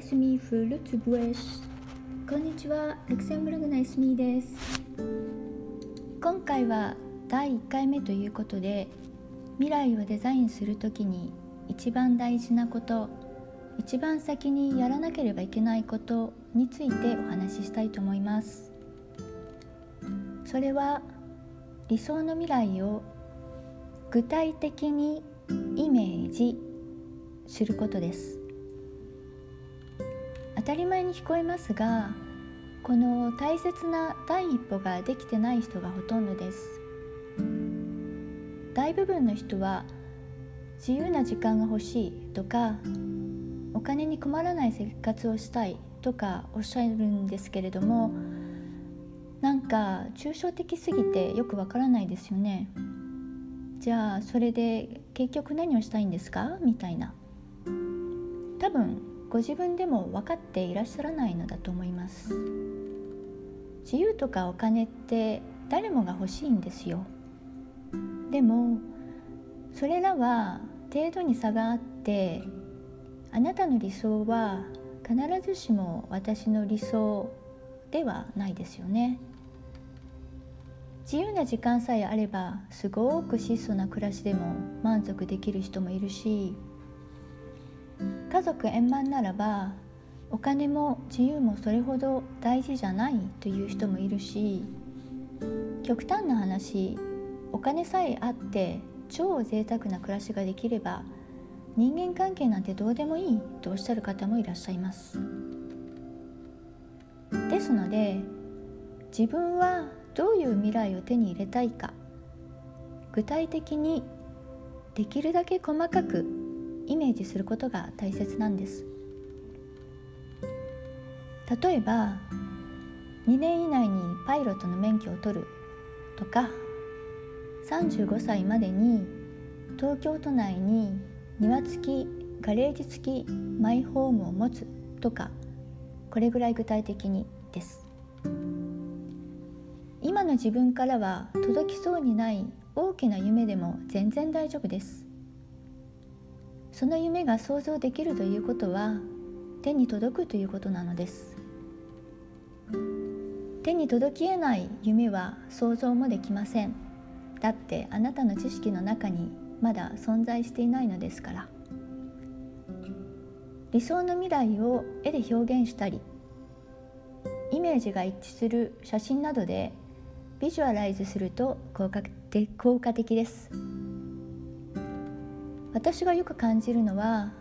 [0.00, 1.60] スミフルツブエシ
[2.26, 2.96] こんにちは。
[3.08, 4.80] ルクセンブルグのエスミです。
[6.22, 6.96] 今回は
[7.28, 8.88] 第1回目ということで
[9.58, 11.34] 未来をデザインするときに
[11.68, 13.10] 一番大事なこと
[13.78, 18.72] 一番先にやらなければいけないことについてお話ししたいと思います。
[20.46, 21.02] それは
[21.88, 23.02] 理想の未来を
[24.10, 25.22] 具体的に
[25.76, 26.58] イメージ
[27.46, 28.39] することです。
[30.70, 32.10] たり前に聞こえますが
[32.84, 36.80] この大切な第一歩ができてない人がほとんどです。
[38.72, 39.84] 大部分の人は
[40.76, 42.76] 自由な時間が欲しいとか
[43.74, 48.12] お金に困らない生活をしたいとかおっしゃるんですけれども
[49.40, 52.68] なんか抽象的すぎてよくわからないですよね。
[53.80, 56.58] じゃあそれで結局何をしたいんですか？
[56.62, 57.12] みたいな。
[58.60, 62.34] 多分ご自分でも分かっていらっしゃらないのだと思います。
[63.84, 67.06] 自由とかお金って誰もが欲しいんですよ。
[68.32, 68.78] でも
[69.72, 70.60] それらは
[70.92, 72.42] 程度に差があって
[73.30, 74.64] あなたの理想は
[75.06, 77.30] 必ずしも私の理想
[77.92, 79.20] ではないですよね。
[81.02, 86.56] 自由な時間さえあればすごく質素な暮らしでも満足できる人もいるし
[88.32, 89.72] 家族円満ならば
[90.30, 94.62] お金も自由もそれほど大事じゃないという人もいるし
[95.82, 96.96] 極端な話
[97.52, 101.02] お金さえあって超贅沢な暮らしができれば
[101.76, 105.18] 人間関係なんてどうでもいいとおっしゃる方もいらっしゃいます。
[107.48, 108.20] ですので
[109.16, 109.84] 自分は
[110.14, 111.92] どういう未来を手に入れたいか
[113.12, 114.02] 具体的に
[114.94, 116.39] できるだけ細かく
[116.90, 118.84] イメージすることが大切なんです。
[121.62, 122.20] 例えば
[123.28, 125.46] 2年以内にパイロットの免許を取る
[126.16, 126.50] とか
[127.68, 129.06] 35歳までに
[129.76, 131.00] 東京都内に
[131.38, 132.08] 庭付き
[132.40, 134.66] ガレージ付きマイホームを持つ
[135.00, 135.30] とか
[136.10, 137.86] これぐらい具体的にです。
[140.02, 145.09] 今の自分からは届きそうにない大きな夢でも全然大丈夫です。
[146.80, 148.94] その夢が想像できるということは
[149.60, 151.36] 手に届くということなのです。
[153.62, 156.74] 手に届きえない夢は想像もできません。
[157.38, 159.30] だってあなたの知識の中に
[159.60, 161.48] まだ存在していないのですから。
[163.72, 166.00] 理想の未来を絵で表現したり
[167.52, 169.74] イメージが一致する写真などで
[170.40, 173.50] ビジュアライズすると効果的です。
[175.72, 177.32] 私がよく感じるのは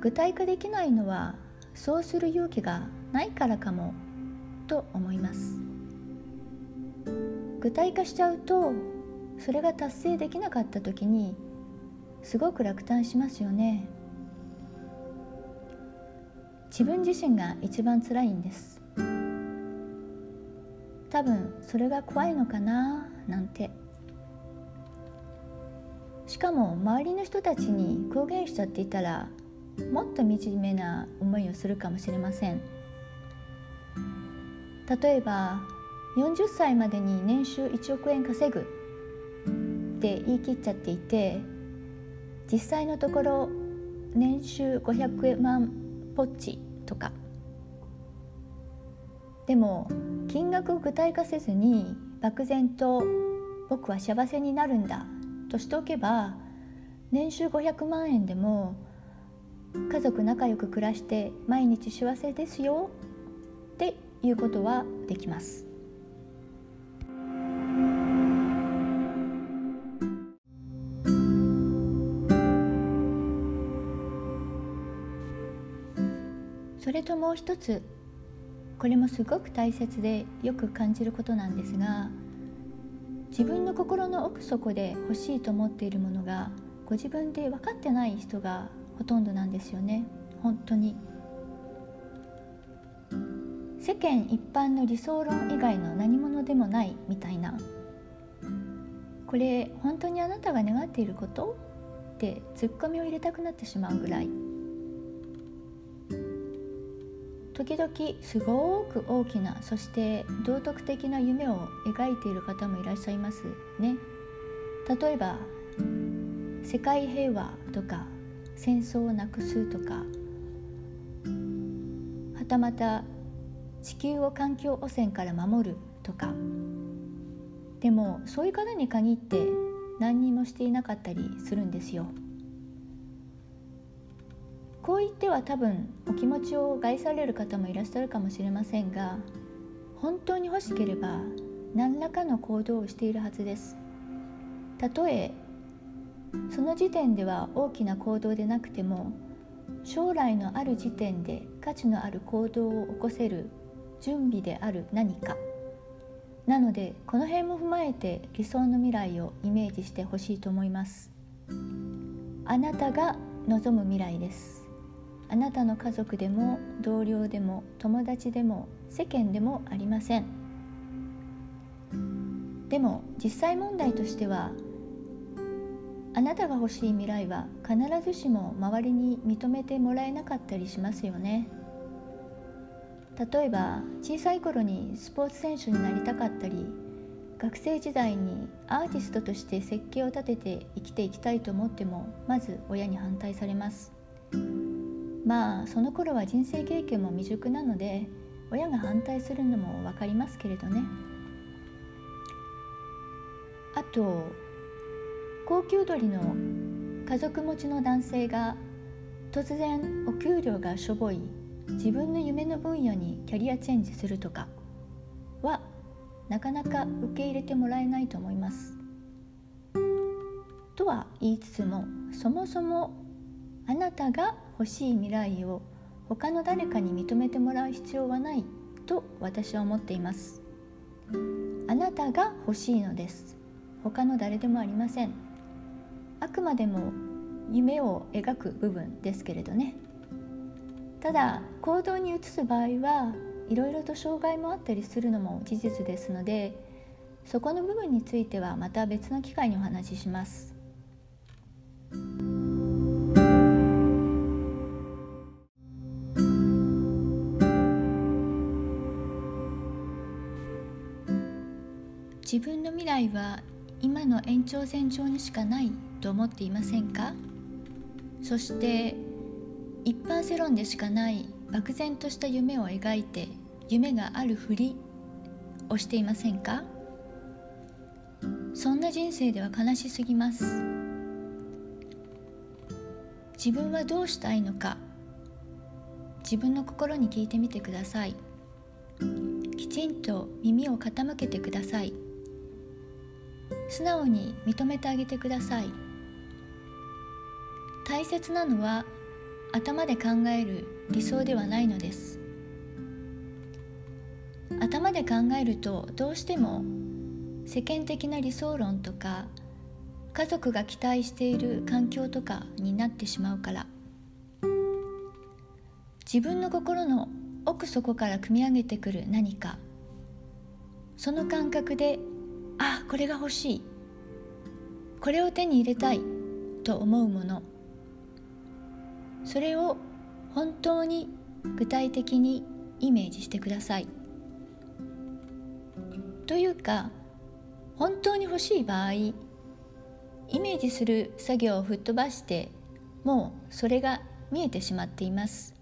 [0.00, 1.36] 具体化できないのは
[1.74, 3.94] そうする勇気がないからかも
[4.66, 5.56] と思います。
[7.60, 8.72] 具体化しちゃうと
[9.38, 11.36] それが達成できなかった時に
[12.22, 13.88] すごく落胆しますよね。
[16.70, 18.80] 自分自身が一番辛いんです。
[21.10, 23.70] 多分それが怖いのかななんて。
[26.32, 29.28] しかも周りの人たちに公言しちゃっていたら
[29.92, 32.62] もっと惨めな思いをするかもしれません。
[35.02, 35.60] 例えば
[36.16, 38.62] 40歳までに年収1億円稼ぐっ
[40.00, 41.38] て言い切っちゃっていて
[42.50, 43.50] 実際のところ
[44.14, 45.70] 年収500万
[46.16, 47.12] ポッチとか。
[49.46, 49.86] でも
[50.28, 53.02] 金額を具体化せずに漠然と
[53.68, 55.04] 「僕は幸せになるんだ」
[55.52, 56.34] としておけば
[57.10, 58.74] 年収500万円でも
[59.92, 62.88] 家族仲良く暮らして毎日幸せですよ
[63.74, 65.66] っていうことはできます。
[76.78, 77.82] それともう一つ
[78.78, 82.08] これもすごく大切でよく感じることなんですが
[83.32, 86.50] 自分の心の奥底で欲しいと思っているものが
[86.84, 88.68] ご自分で分かってない人が
[88.98, 90.04] ほとんどなんですよね。
[90.42, 90.94] 本当に。
[93.80, 97.58] 世間一般の理想論以外の何者でもないみたいな。
[99.26, 101.56] これ本当にあなたが願っていること？
[102.14, 104.28] ってツッコミを入れたくなってしまうぐらい。
[107.54, 113.42] 時々すごく大きなそして道徳的な夢を描いている方もいらっしゃいます
[113.78, 113.96] ね
[115.00, 115.38] 例えば
[116.64, 118.06] 世界平和とか
[118.56, 120.04] 戦争をなくすとか
[122.36, 123.04] はたまた
[123.82, 126.32] 地球を環境汚染から守るとか
[127.80, 129.42] でもそういう方に限って
[129.98, 132.06] 何にもしていなかったりするんですよ。
[134.82, 139.18] こう言っては多分お気持ちを害される方もいらっしゃるかもしれませんが
[139.96, 141.20] 本当に欲しければ
[141.74, 143.76] 何らかの行動をしているはずです。
[144.78, 145.30] たとえ
[146.50, 149.12] その時点では大きな行動でなくても
[149.84, 153.48] 将来のある時点で価値のある行動を起こせる
[154.00, 155.36] 準備である何か。
[156.46, 161.12] なのでこの辺も踏まえて理想の未来をイメージしてほしいと思います。
[162.44, 164.61] あなたが望む未来です。
[165.32, 170.26] あなたの家族でも同僚でも友達でも世間でもありません。
[172.68, 174.52] でも実際問題としては
[176.12, 181.48] あなたが欲しい未来は必ずしも周りに認めてもらえなかったりしますよね。
[183.32, 186.66] 例えば小さい頃にスポーツ選手になりたかったり
[187.38, 193.92] 学生時代にアーティストとして設計を立てて生きていきたいと思ってもまず親に反対されます。
[195.24, 198.08] まあその頃は人生経験も未熟なので
[198.50, 200.82] 親が反対するのも分かりますけれどね
[203.74, 204.26] あと
[205.46, 206.20] 高級鳥の
[207.08, 208.56] 家族持ちの男性が
[209.32, 211.20] 突然お給料がしょぼい
[211.68, 214.48] 自分の夢の分野にキャリアチェンジするとか
[215.40, 215.60] は
[216.28, 218.74] なかなか受け入れてもらえないと思います。
[220.76, 222.92] とは言いつつもそもそも
[223.66, 225.62] あなたが欲しい未来を
[226.08, 228.44] 他の誰かに認めてもらう必要はない
[228.86, 230.42] と私は思っています。
[231.68, 233.36] あなたが欲しいのです。
[233.82, 235.12] 他の誰でもありません。
[236.20, 236.92] あくまでも
[237.50, 239.74] 夢を描く部分ですけれどね。
[241.00, 243.14] ただ行動に移す場合は
[243.48, 246.52] いろいろと障害もあったりするのも事実ですので
[247.24, 250.51] そこの部分についてはまた別の機会にお話しします。
[262.32, 263.40] 自分の未来は
[263.82, 267.12] 今の延長線上にしかないと思っていませんか？
[268.22, 268.94] そして
[269.84, 273.28] 一般世論でしかない漠然とした夢を描いて
[273.68, 274.78] 夢があるふり
[275.68, 276.62] をしていませんか？
[278.54, 280.64] そんな人生では悲しすぎます。
[283.34, 284.78] 自分はどうしたいのか？
[286.20, 288.16] 自分の心に聞いてみてください。
[289.58, 291.92] きちんと耳を傾けてください。
[293.68, 295.70] 素直に認めてあげてください。
[297.86, 298.84] 大切なのは
[299.52, 302.20] 頭で考える理想ではないのです。
[304.60, 306.64] 頭で考えるとどうしても
[307.46, 309.26] 世間的な理想論とか
[310.12, 313.66] 家族が期待している環境とかになってしまうから。
[316.04, 317.08] 自分の心の
[317.46, 319.58] 奥底から組み上げてくる何か。
[320.96, 321.98] その感覚で
[322.58, 323.62] あこれが欲しい。
[325.00, 326.00] これを手に入れたい
[326.64, 327.42] と思うもの。
[329.24, 329.76] それを
[330.34, 331.08] 本当に
[331.56, 332.44] 具体的に
[332.80, 333.88] イメージしてください。
[336.26, 336.90] というか
[337.76, 339.14] 本当に欲しい場合イ
[340.40, 342.50] メージする作業を吹っ飛ばして
[343.04, 344.00] もうそれが
[344.30, 345.54] 見えてしまっています。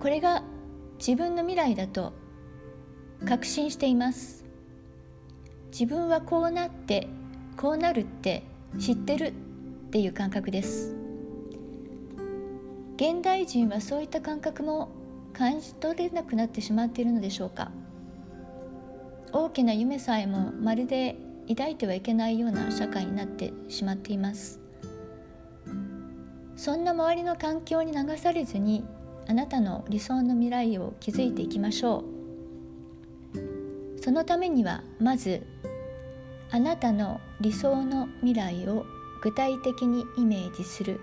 [0.00, 0.42] これが
[0.98, 2.12] 自分の未来だと
[3.26, 4.44] 確信しています。
[5.70, 7.08] 自分はこうなって
[7.56, 8.42] こうなるって
[8.78, 9.32] 知ってるっ
[9.90, 10.96] ていう感覚です。
[12.96, 14.90] 現代人はそういった感覚も
[15.32, 17.70] 感じ取れなくなってしまっているのでしょうか。
[19.32, 21.16] 大きな夢さえもまるで
[21.48, 24.60] 抱いてはいけないような社会になってしまっています。
[26.54, 28.84] そんな周りの環境に流されずに
[29.26, 32.11] あなたの理想の未来を築いていきましょう。
[34.02, 35.46] そのためにはまず
[36.50, 38.84] あなたの理想の未来を
[39.22, 40.98] 具体的にイメージする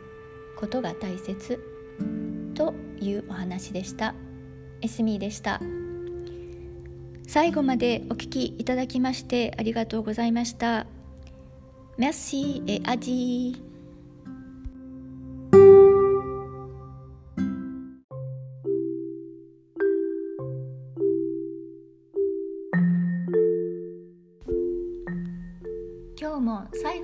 [0.57, 1.63] ことが大切
[2.53, 4.13] というお話でした。
[4.81, 5.61] エスミーでした。
[7.25, 10.85] 最後までお聞きいただきましてありがとうございました。
[11.97, 13.78] Merci et adieu